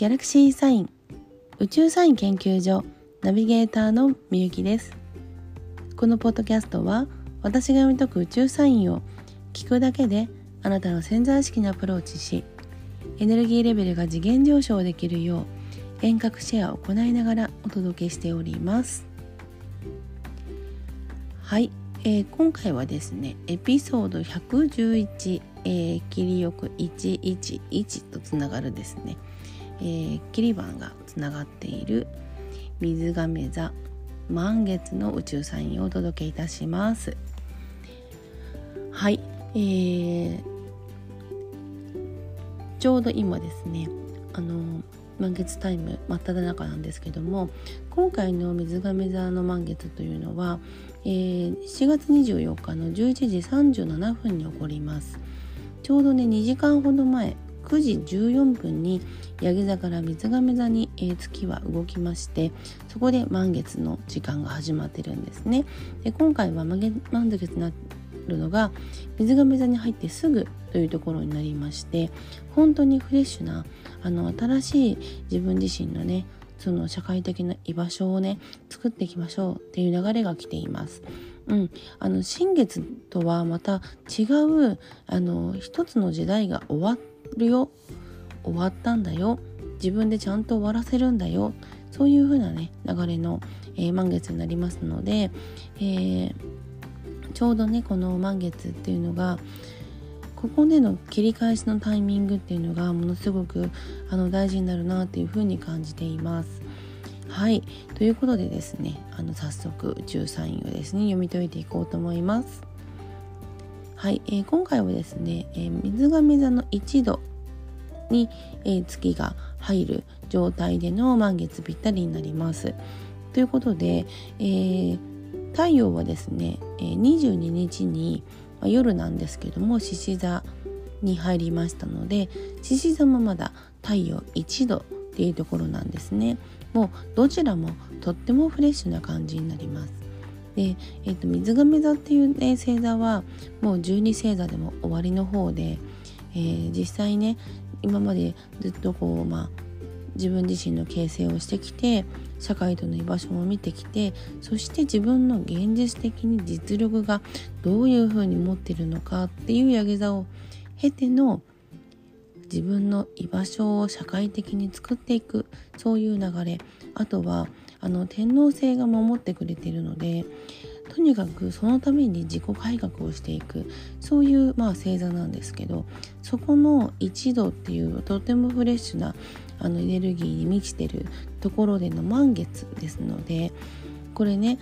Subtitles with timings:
[0.00, 0.90] ギャラクシーサイン
[1.58, 2.82] 宇宙サイン研究所
[3.20, 4.96] ナビゲーターのみゆきです。
[5.94, 7.06] このポッドキャストは
[7.42, 9.02] 私が読み解く宇宙サインを
[9.52, 10.30] 聞くだけで
[10.62, 12.44] あなたの潜在意識にアプローチし
[13.18, 15.44] エネルギーレベルが次元上昇できるよう
[16.00, 19.04] 遠隔シェアを行いながらお届けしております。
[21.42, 21.70] はい、
[22.04, 29.16] えー、今回はですねエピソード111えー、切りよく111とつながるですね、
[29.80, 32.06] えー、切り板がつながっている
[32.80, 33.72] 水亀座
[34.28, 37.16] 満月の宇宙サインをお届けいたします。
[38.92, 39.20] はい、
[39.54, 40.40] えー、
[42.78, 43.88] ちょうど今ですね
[44.32, 44.82] あの
[45.18, 47.50] 満月タイム真っ只中なんですけども
[47.90, 50.58] 今回の水亀座の満月というのは、
[51.04, 52.94] えー、7月24日の11
[53.28, 55.18] 時37分に起こります。
[55.82, 57.36] ちょうどね2時間ほど前
[57.70, 59.00] 9時14分に
[59.40, 62.50] ヤギ座から水亀座に、月は動きまして
[62.88, 65.64] そこで満月の時間が始まってるんですね
[66.02, 67.70] で今回は満月にな
[68.26, 68.72] るのが
[69.18, 72.10] 水亀座に入ってすぐというところになりまして
[72.56, 73.64] 本当にフレッシュな
[74.02, 74.98] あの新しい
[75.30, 76.26] 自分自身のね
[76.58, 81.02] その社会的な居場所をね作っていきましょうっていう流れが来ています。
[81.46, 86.96] うん、あの新月とはまた違うあの一つの時代が終わっ
[87.36, 87.70] るよ
[88.42, 89.38] 終わったんだよ
[89.74, 91.52] 自分でちゃんと終わらせるんだよ
[91.90, 93.40] そういう風なね流れの、
[93.76, 95.30] えー、満月になりますので、
[95.76, 96.34] えー、
[97.32, 99.38] ちょうどねこの満月っていうのが
[100.36, 103.70] ここでの切り返しのタイミングっていうのがものすごく
[104.08, 106.62] あの大事になるなっていうふうに感じています。
[107.28, 107.62] はい
[107.94, 112.69] ということでですねあの早速宇宙サインをですね読み解いていこうと思います。
[114.00, 117.20] はい、えー、今回はですね、えー、水亀座の1度
[118.08, 118.30] に、
[118.64, 122.72] えー、月が入る状態での満月ぴったりになります。
[123.34, 124.06] ということで、
[124.38, 124.98] えー、
[125.52, 128.24] 太陽はですね、えー、22日に、
[128.62, 130.44] まあ、夜なんですけども獅子座
[131.02, 132.30] に入りましたので
[132.62, 134.82] 獅子座もまだ太陽1度っ
[135.14, 136.38] ていうところなんですね。
[136.72, 137.68] もうどちらも
[138.00, 139.99] とってもフレッシュな感じになります。
[140.56, 143.22] で、えーと、水亀座っていう、ね、星座は
[143.60, 145.78] もう12星座でも終わりの方で、
[146.34, 147.36] えー、実際ね
[147.82, 149.50] 今までずっとこうまあ
[150.16, 152.04] 自分自身の形成をしてきて
[152.38, 157.20] 社会との居場所も見てきてそして自分の現実的に実力が
[157.62, 160.26] どういうふうに持ってるのかっていうやげ座を
[160.76, 161.42] 経ての
[162.44, 165.46] 自分の居場所を社会的に作っていく
[165.76, 166.58] そういう流れ。
[166.94, 167.46] あとは
[167.80, 170.24] あの天皇制が守ってくれているので
[170.88, 173.70] とにかくそのために自己改革をしていく
[174.00, 175.84] そういうまあ星座なんですけど
[176.22, 179.14] そこの一度っていうとてもフレッシュな
[179.60, 181.06] あのエネルギーに満ちてる
[181.40, 183.52] ところでの満月ですので
[184.14, 184.58] これね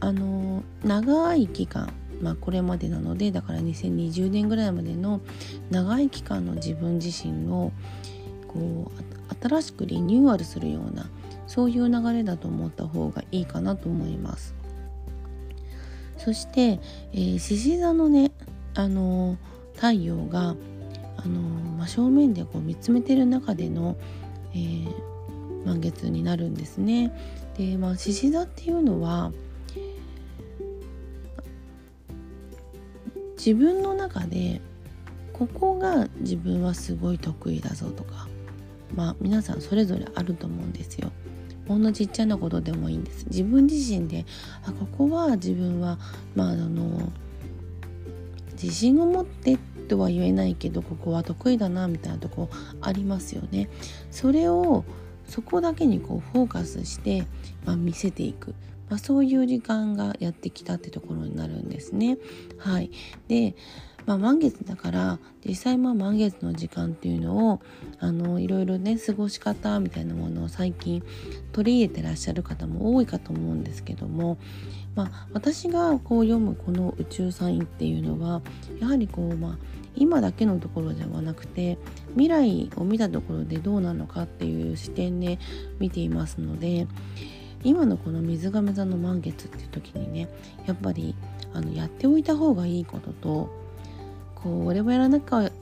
[0.00, 5.20] あの長い期間まあ、これまでなのでだから2020年ぐらいまでの
[5.70, 7.72] 長い期間の自分自身を
[8.48, 11.10] こう新しくリニューアルするような
[11.46, 14.54] そういう流れだと思った方がいいかなと思います。
[16.16, 16.80] そして
[17.12, 18.32] 獅子、えー、座のね
[18.74, 19.36] あの
[19.74, 20.56] 太陽が
[21.16, 21.40] あの
[21.78, 23.96] 真正面でこう見つめてる中での、
[24.52, 27.12] えー、満月になるんですね。
[27.56, 29.32] でまあ獅子座っていうのは
[33.36, 34.60] 自分の中で
[35.32, 38.28] ここが自分はすごい得意だぞとか
[38.94, 41.12] まあ皆さんそれぞれあると思うんですよ。
[41.68, 43.26] ほんのちっちゃなことでもいいんです。
[43.26, 44.24] 自分自身で
[44.64, 45.98] あここは自分は
[46.34, 47.12] まああの
[48.52, 52.48] 自信を持ってとは言えないけどここは得意だなみたいなとこ
[52.80, 53.68] ありますよね。
[54.10, 54.84] それを
[55.28, 57.26] そこだけにこうフォーカスして、
[57.64, 58.54] まあ、見せていく
[58.88, 62.18] まあ、そういう時間がやってきたってところになるんですね。
[62.58, 62.90] はい、
[63.28, 63.56] で、
[64.06, 67.60] まあ、満月だから実際まあ満月の時間っていうのを
[67.98, 71.02] あのいろいろね過ごし方みたいなものを最近
[71.52, 74.38] 取り入れてらっしゃる方も多いかと思うんですけども、
[74.94, 78.42] まあ、私がこう読むこの宇宙サインっていうのは
[78.80, 79.58] やはりこうまあ
[79.96, 81.78] 今だけのところではなくて
[82.10, 85.38] 未来を見たところでどうなのかっていう視点で
[85.78, 86.86] 見ていますので
[87.64, 90.28] 今のこの水亀座の満月っていう時にね
[90.66, 91.16] やっぱり
[91.52, 93.65] あのやっておいた方がいいことと
[94.36, 95.52] こう俺もやらなかっ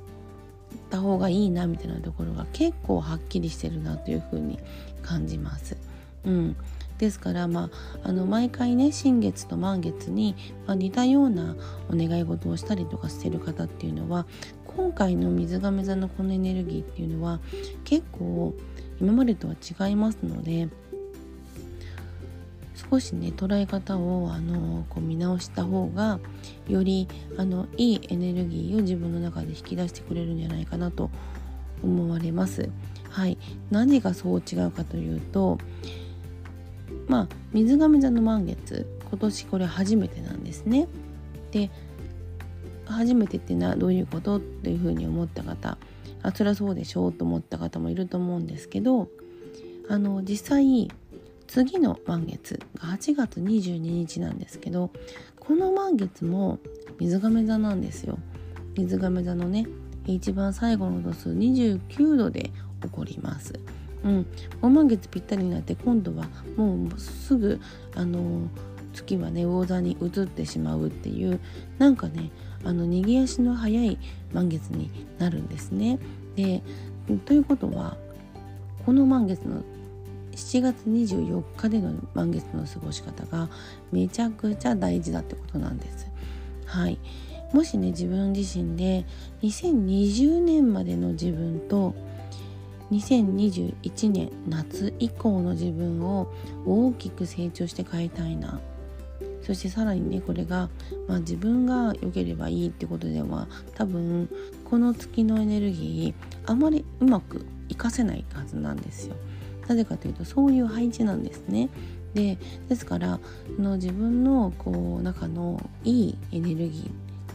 [0.91, 4.59] た方がいいなみたいなところが結構はっきりしてるなというふうに
[5.03, 5.77] 感じます。
[6.25, 6.57] うん、
[6.99, 7.71] ですからま
[8.03, 10.35] ああの毎回ね新月と満月に、
[10.67, 11.57] まあ、似たような
[11.91, 14.27] お願い事をしたりとかしてる方っていうのは
[14.67, 17.41] 今回の水亀座のこのエネルギーっていうのは
[17.85, 18.55] 結構
[19.01, 20.69] 今までとは違いますので
[22.75, 26.19] 少しね捉え方をあのこう見直した方が
[26.69, 31.11] よりあのいいエネルギーを自分の中で引き出してくれるんじゃないかなと
[31.83, 32.69] 思われます。
[33.11, 33.39] はい、
[33.71, 35.59] 何がそう違うかというと
[37.07, 40.89] まあ水亀座の満月今年これ初めてなんですね。
[41.53, 41.71] で
[42.87, 45.79] 初めてっていうのはどういうことっていうふうに思った方
[46.23, 49.09] あそりゃそうでしょうと思った方もいると思うんですけど
[49.89, 50.91] あの実際
[51.55, 54.91] 次の満月が8月22日なんですけど
[55.39, 56.59] この満月も
[56.99, 58.19] 水亀座なんですよ
[58.77, 59.69] 水亀座のね
[60.05, 62.51] 一番最後の度数29度で
[62.83, 63.55] 起こります。
[64.03, 64.27] うん、
[64.63, 67.61] 5満月ぴったりになって今度はもうすぐ
[67.95, 68.49] あの
[68.93, 71.39] 月はね魚座に移ってしまうっていう
[71.79, 72.33] なんかね
[72.65, 73.99] あの逃げ足の速い
[74.33, 74.91] 満月に
[75.21, 76.01] なるんですね。
[76.35, 76.65] で
[77.27, 77.97] ということは
[78.85, 79.63] この満月の
[80.35, 83.49] 7月24日での満月の過ごし方が
[83.93, 86.09] めちゃくちゃ大事だってことなんです。
[86.67, 86.99] はい、
[87.53, 89.05] もしね自分自身で
[89.43, 91.95] 2020年までの自分と
[92.91, 96.29] 2021年夏以降の自分を
[96.67, 98.61] 大きく成長して変えたいな
[99.43, 100.69] そしてさらにねこれが、
[101.07, 104.29] まあ、自分が良ければいいってことでは多分
[104.65, 109.17] この月のエネルギーあまりうまく活かせないはずなんですよ。
[109.67, 111.69] なぜかというとそういう配置なんですね。
[112.15, 112.39] で
[112.69, 113.19] ですから
[113.57, 116.91] その自分のこう中のいいエネルギ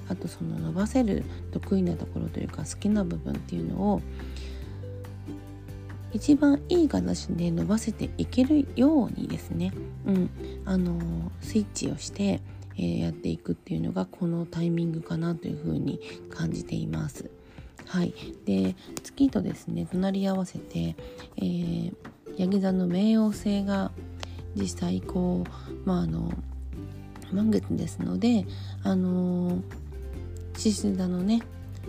[0.07, 4.01] ーあとその伸ばせる得意なところというか好きな部分っていうのを
[6.11, 9.71] 一番いい形で伸ばせていけるようにですね、
[10.07, 10.29] うん、
[10.65, 10.99] あの
[11.41, 12.41] スイッチをして、
[12.77, 15.99] えー、やっていくっていうのがこのタイミングかなというふうに
[16.31, 17.29] 感じています。
[17.85, 18.13] はい、
[18.45, 20.95] で月とですね隣り合わせて、
[21.37, 21.93] えー、
[22.39, 23.91] ヤギ座の冥王星が
[24.55, 26.31] 実際こうまああの
[27.33, 28.45] 満月ですので
[28.81, 29.61] あの
[30.55, 31.41] 獅子座のね、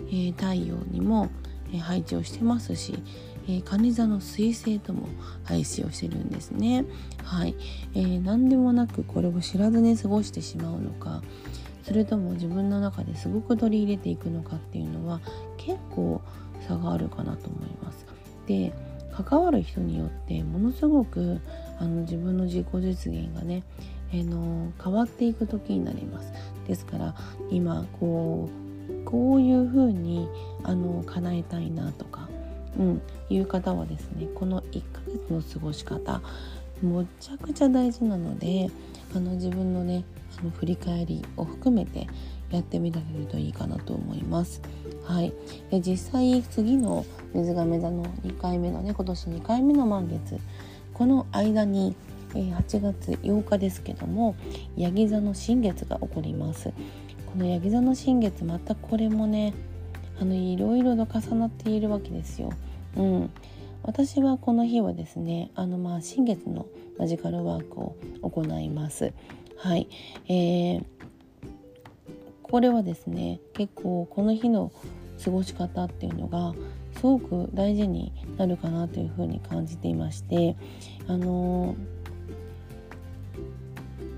[0.07, 1.29] えー、太陽にも、
[1.73, 3.01] え、配置をしてますし、
[3.47, 5.07] えー、蟹座の水星とも
[5.45, 6.83] 配置をしてるんですね。
[7.23, 7.55] はい、
[7.95, 11.23] えー、何でもなくこれを知らずに過ごしてしまうのか
[11.83, 15.21] それとも自分の中ですごく取り入れていくのかっていうのは
[15.55, 16.21] 結構
[16.67, 18.05] 差があるかなと思います。
[18.47, 18.73] で
[19.23, 21.39] 関わる人によってものすごく
[21.79, 23.63] あの自分の自己実現がね、
[24.11, 26.31] えー、の変わっていく時になります。
[26.67, 27.15] ですから
[27.49, 30.27] 今こうこういう風に
[30.63, 32.29] あに叶えたいなとか、
[32.77, 36.21] うん、いう方はですねこの1ヶ月の過ごし方
[36.81, 38.69] むちゃくちゃ大事なので
[39.15, 40.03] あの自分のね
[40.41, 42.07] あの振り返りを含めて
[42.49, 44.61] やってみられるといいかなと思います。
[45.05, 45.33] はい、
[45.69, 50.39] で実際次の水亀座の2回目のね今年2回目の満月
[50.93, 51.95] この間に
[52.33, 54.35] 8月8日ですけども
[54.77, 56.71] ヤギ座の新月が起こります
[57.25, 59.53] このヤギ座の新月またこれもね
[60.19, 62.51] あのいろいろと重なっているわけですよ。
[62.95, 63.29] うん、
[63.81, 66.67] 私はこの日はですねあのまあ新月の
[66.99, 69.13] マジカルワークを行います。
[69.57, 69.87] はい、
[70.27, 70.83] えー、
[72.43, 74.71] これはですね結構この日の
[75.23, 76.53] 過ごし方っていうのが
[76.95, 80.55] すごく大事になるかなというふうに感じていまして
[81.07, 81.75] あの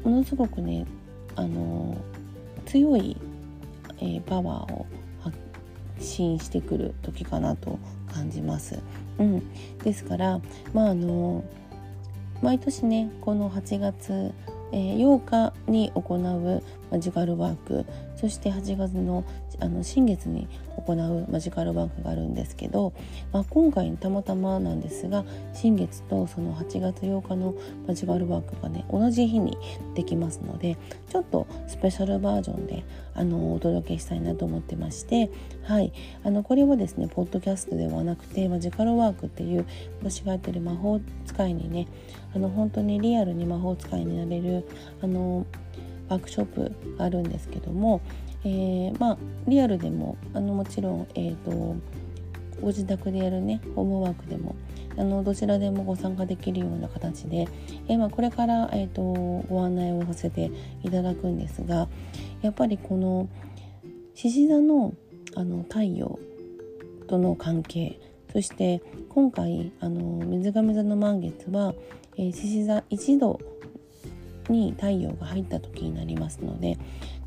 [0.04, 0.86] ものすごくね
[1.36, 1.98] あの
[2.66, 3.18] 強い、
[4.00, 4.86] えー、パワーを
[5.22, 5.38] 発
[6.00, 7.80] 信してくる時かなと
[8.12, 8.80] 感じます。
[9.20, 9.44] うん、
[9.80, 10.40] ですから
[10.74, 11.44] まああの
[12.42, 14.34] 毎年ねこの8月、
[14.74, 19.26] え、8日に行うマジカルワークそして8月の
[19.60, 20.48] あの新月に
[20.78, 22.94] 行うマジカルワークがあるんですけど、
[23.32, 27.56] まあ、今回たまたまなんですが新月とその8月8日の
[27.88, 29.58] マジカルワークがね同じ日に
[29.96, 30.78] できますので
[31.10, 32.84] ちょっとスペシャルバージョンで
[33.16, 35.32] あのお届けしたいなと思ってまして
[35.64, 35.94] はい。
[36.24, 39.66] あのこれはですねポッドキャストではなくてマジカルワークっていう
[40.00, 41.88] 私がやってる魔法使いにね
[42.36, 44.68] あの本当にリアルに魔法使いになれる
[45.02, 45.46] あの
[46.14, 48.02] ワークショップあるんですけども
[48.46, 49.18] えー、まあ
[49.48, 51.76] リアルでもあのもちろん、えーと、
[52.62, 54.56] ご自宅でやるねホームワークでも
[54.98, 57.48] あのどちらでもご参加できるような形で、
[57.88, 60.52] えー、まあ、これから、えーと、ご案内をさせて
[60.84, 61.88] いただくんですが
[62.42, 63.30] やっぱりこの
[64.14, 64.94] 獅子座の
[65.36, 66.20] あの太陽
[67.08, 68.00] との関係
[68.32, 71.74] そして今回あの水亀座の満月は
[72.16, 73.40] 獅子、えー、座1度
[74.52, 76.78] に太陽が入った時になりますので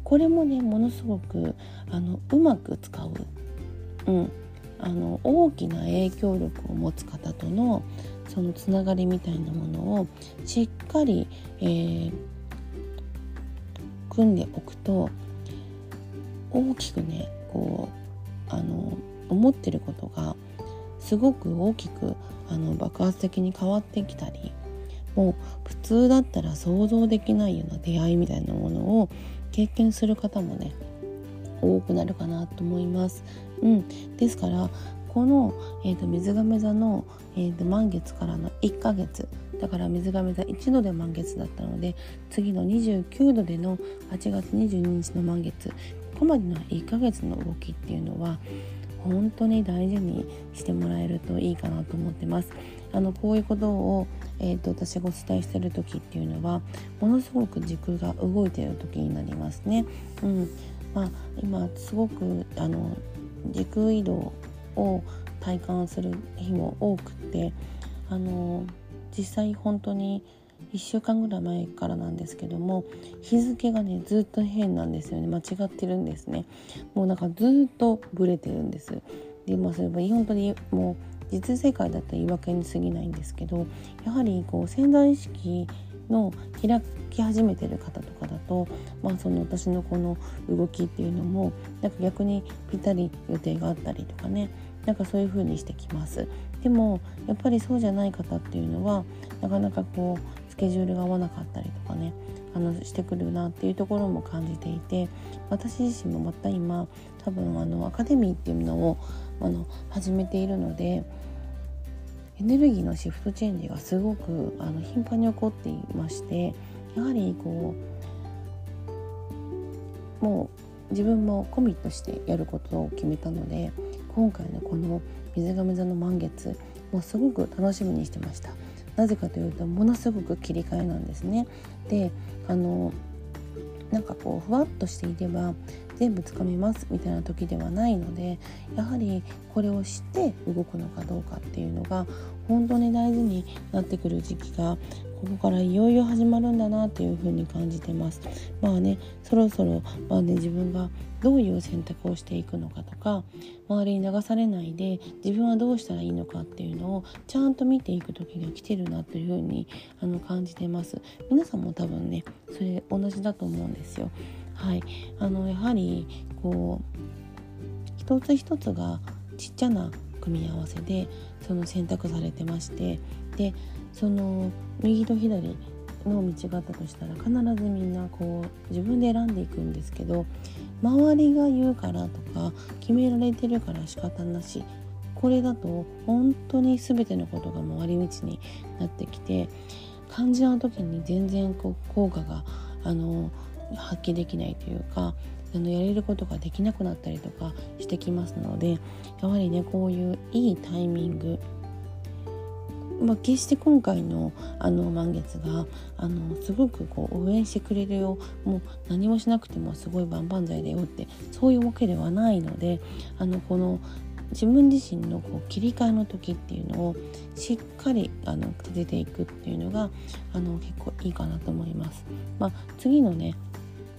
[0.04, 1.54] これもねものすごく
[1.90, 3.12] あのうまく使う、
[4.06, 4.32] うん、
[4.78, 7.82] あの大きな影響力を持つ方との
[8.28, 10.06] そのつながりみたいなものを
[10.44, 11.28] しっかり、
[11.60, 12.12] えー、
[14.10, 15.08] 組んでおくと
[16.50, 17.88] 大きくねこ
[18.50, 18.96] うあの
[19.28, 20.36] 思ってることが
[21.00, 22.14] すごく大きく
[22.48, 24.52] あの爆発的に変わってきたり
[25.16, 25.34] もう
[25.68, 29.08] 普通だったら想像できないような出会いみたいなものを
[29.50, 30.72] 経験する方もね
[31.62, 33.24] 多くなるかなと思います。
[33.62, 34.68] うん、ですから
[35.08, 37.06] この、えーと、水亀座の、
[37.36, 39.26] えーと、満月からの1ヶ月
[39.58, 41.96] だから水亀座1度で満月だったので
[42.28, 43.78] 次の29度での
[44.10, 45.74] 8月22日の満月こ
[46.20, 48.38] こまでの1ヶ月の動きっていうのは
[49.06, 52.48] 本当に大事にしてもらえるといいかなと思ってます。
[52.92, 54.06] あのこういうことを、
[54.38, 56.62] えーと、私がお伝えしてる時っていうのは
[57.00, 59.84] ものすごく軸が動いてる時になりますね。
[60.22, 60.48] うん
[60.94, 61.10] まあ、
[61.42, 62.96] 今すごくあの
[63.50, 64.32] 軸移動
[64.76, 65.02] を
[65.40, 67.52] 体感する日も多くて
[68.08, 68.64] あの
[69.16, 70.22] 実際本当に
[70.72, 72.84] 1週間ぐらい前からなんですけども
[73.22, 75.26] 日付がねずっと変なんですよね。
[75.26, 76.44] 間違ってるんですね。
[76.94, 79.00] もうなんかずっとブレてるんです。
[79.46, 80.96] でまあそれは本当にもう
[81.30, 83.66] 実世界だったら言い訳に過ぎないんですけど
[84.04, 85.66] やはりこう潜在意識
[86.08, 86.80] の開
[87.10, 88.68] き始めてる方とかだと、
[89.02, 90.16] まあ、その私のこの
[90.48, 94.50] 動きっていうのもなんか逆にぴったり予定があったりとかね
[94.84, 96.28] なんかそういう風にしてきます。
[96.62, 99.04] でもやっぱりそうじゃない方っていうのは
[99.40, 102.14] なかなかこうスケジュールが合わなかったりとかね
[102.54, 105.10] あのしてくるなっていうところも感じていて
[105.50, 106.88] 私自身もまた今
[107.22, 108.96] 多分あのアカデミーっていうのを
[109.42, 111.04] あの始めているので
[112.40, 116.54] エネルギーのシフトチェンジがすごくあの頻繁に起こっていまして
[116.96, 117.74] やはりこ
[120.22, 120.48] うも
[120.88, 123.72] う自分もコミットしてやることを決めたので
[124.14, 125.02] 今回のこの
[125.36, 126.58] 水亀座の満月
[126.92, 128.50] もうすごく楽しみにしてました。
[128.96, 131.46] なぜかというとものすごく切り替えなんですね。
[131.88, 132.10] で
[132.48, 132.92] あの
[133.90, 135.54] なんかこうふわっとしていれば
[135.98, 138.38] 全部つかみますみたいな時ではないので
[138.76, 139.22] やはり
[139.54, 142.06] これを知って動くのかどうかっていうのが
[142.48, 144.76] 本当に大事になってくる時期が
[145.20, 148.20] ここからいよいよ始まるんだなっていう風に感じてます。
[148.60, 150.90] まあねそろそろまあね自分が
[151.22, 153.24] どういう選択をしていくのかとか
[153.68, 159.66] 周りに流されないで自分はどうしたらいいのかっていうのをちゃんと見ていく時が来てるなという風に
[160.02, 161.00] あに感じてます。
[161.30, 162.22] 皆さんも多分ね
[162.52, 164.10] それ同じだと思うんですよ。
[164.56, 164.82] はい。
[165.18, 166.06] あのやはり
[166.42, 169.00] こう一つ一つが
[169.36, 171.08] ちっちゃな組み合わせで
[171.46, 172.98] その選択されてまして
[173.36, 173.54] で
[173.92, 174.50] その
[174.82, 175.56] 右と左
[176.04, 180.26] の道があったとしたら必ずみんなこう自分で選んでいくんですけど
[180.82, 184.64] 周りが言うからとか決められてるから仕方なし
[185.14, 188.38] これだと本当に全てのことが回り道に
[188.78, 189.48] なってきて
[190.12, 192.44] 肝心な時に全然こう効果が
[192.84, 193.30] あの
[193.74, 195.14] 発揮できないというか
[195.54, 198.78] あのやれることができなくなったりとかしてきますので
[199.22, 201.38] やはりねこういういいタイミング
[203.00, 205.66] まあ、決して今回のあの満月が
[205.98, 212.80] あのすごくこう応援してくれるよもう何もしなくてもすごい万々歳だよってそういうわけではないので
[213.18, 213.80] あのこの
[214.32, 216.96] 自分自身のこう切り替えの時っていうのを
[217.36, 219.90] しっかりあの立てていくっていうのが
[220.32, 222.04] あの結構いいかなと思います。
[222.38, 223.34] まあ、次のね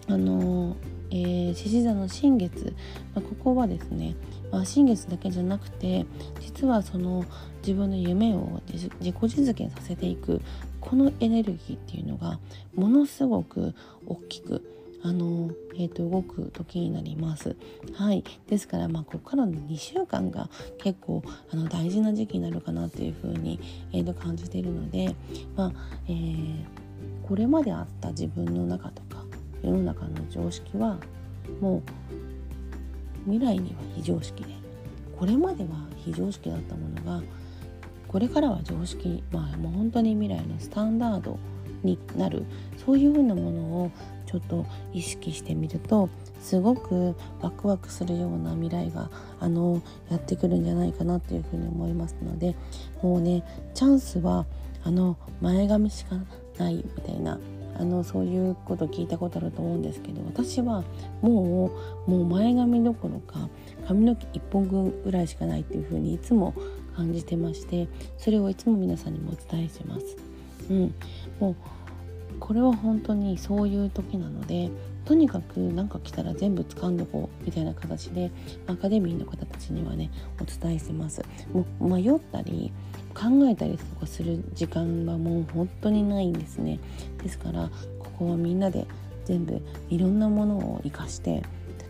[0.08, 0.76] あの
[1.10, 2.76] 獅子座の新月、
[3.16, 4.16] まあ、ここはですね
[4.52, 6.06] まあ、新月だけじゃなくて
[6.40, 7.26] 実はその
[7.62, 10.42] 自分の夢を自己実現させていく
[10.80, 12.40] このエネルギーっていうのが
[12.76, 14.64] ものすごく大きく
[15.04, 17.56] あの、えーと、動く時になります。
[17.94, 20.50] はい、ですからまあここからの2週間が
[20.80, 23.60] 結構あの大事な時期になるかなというふうに、
[23.92, 25.14] えーと、感じているので、
[25.56, 25.72] まあ
[26.08, 26.66] えー、
[27.28, 29.02] これまであった自分の中と
[29.68, 30.98] 世の中の常識は
[31.62, 34.50] もう未来には非常識で
[35.18, 37.22] これまでは非常識だったものが
[38.08, 41.38] これからは常識まあもう本当に未来のスタンダード
[41.84, 42.46] になる
[42.86, 43.92] そういうふうなものを
[44.26, 46.10] ちょっと意識してみると
[46.42, 49.10] すごくワクワクするような未来が
[49.40, 52.56] あのやってくるんじゃないかなというふうに思いますので
[53.02, 53.44] もうね
[53.74, 54.46] チャンスは
[54.84, 56.16] あの前髪しか
[56.58, 57.40] ないみたいな
[57.80, 60.84] あのそういうこと聞いたことあると思うんですけど私は
[61.22, 61.72] も
[62.08, 63.50] うもう前髪どころか
[63.88, 66.54] 髪の毛1本分ぐらいしかないっていうふうにいつも
[66.96, 70.18] 感じてましてそれをいつも皆さんにもお伝えします。
[70.70, 70.94] うん、
[71.40, 71.56] もう
[72.40, 74.70] これは本当にそういう時なので
[75.08, 78.30] とにかく何か来たら全部掴んどこうみたいな形で
[78.68, 80.12] アカデミーの方たちにはね
[80.42, 81.24] お伝えしてます
[81.54, 82.74] もう迷ったり
[83.14, 86.82] 考えたりとかする時間はもう本当にないんですね
[87.24, 88.86] ですからここはみんなで
[89.24, 91.42] 全部いろんなものを生かして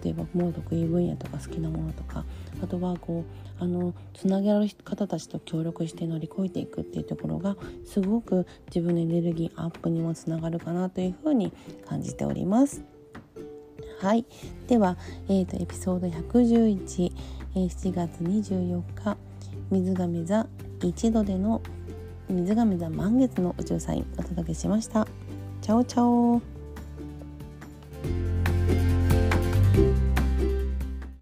[0.04, 2.24] 例えばもう得意分野とか好きなものとか
[2.62, 3.26] あとはこ
[3.60, 11.52] うあのつなげられる方たちと協力して乗り越えていくっていうところがすごく自分のエネルギーアップにもつながるかなというふうに
[11.88, 12.97] 感じております。
[14.00, 14.26] はい、
[14.68, 14.96] では、
[15.28, 17.12] えーと、エピソード111、
[17.56, 19.18] えー、7月24日。
[19.72, 20.48] 水亀座。
[20.80, 21.62] 1度での
[22.30, 24.06] 水亀座満月の宇宙サイン。
[24.18, 25.08] お届けしました。
[25.62, 26.57] チャオチャオ。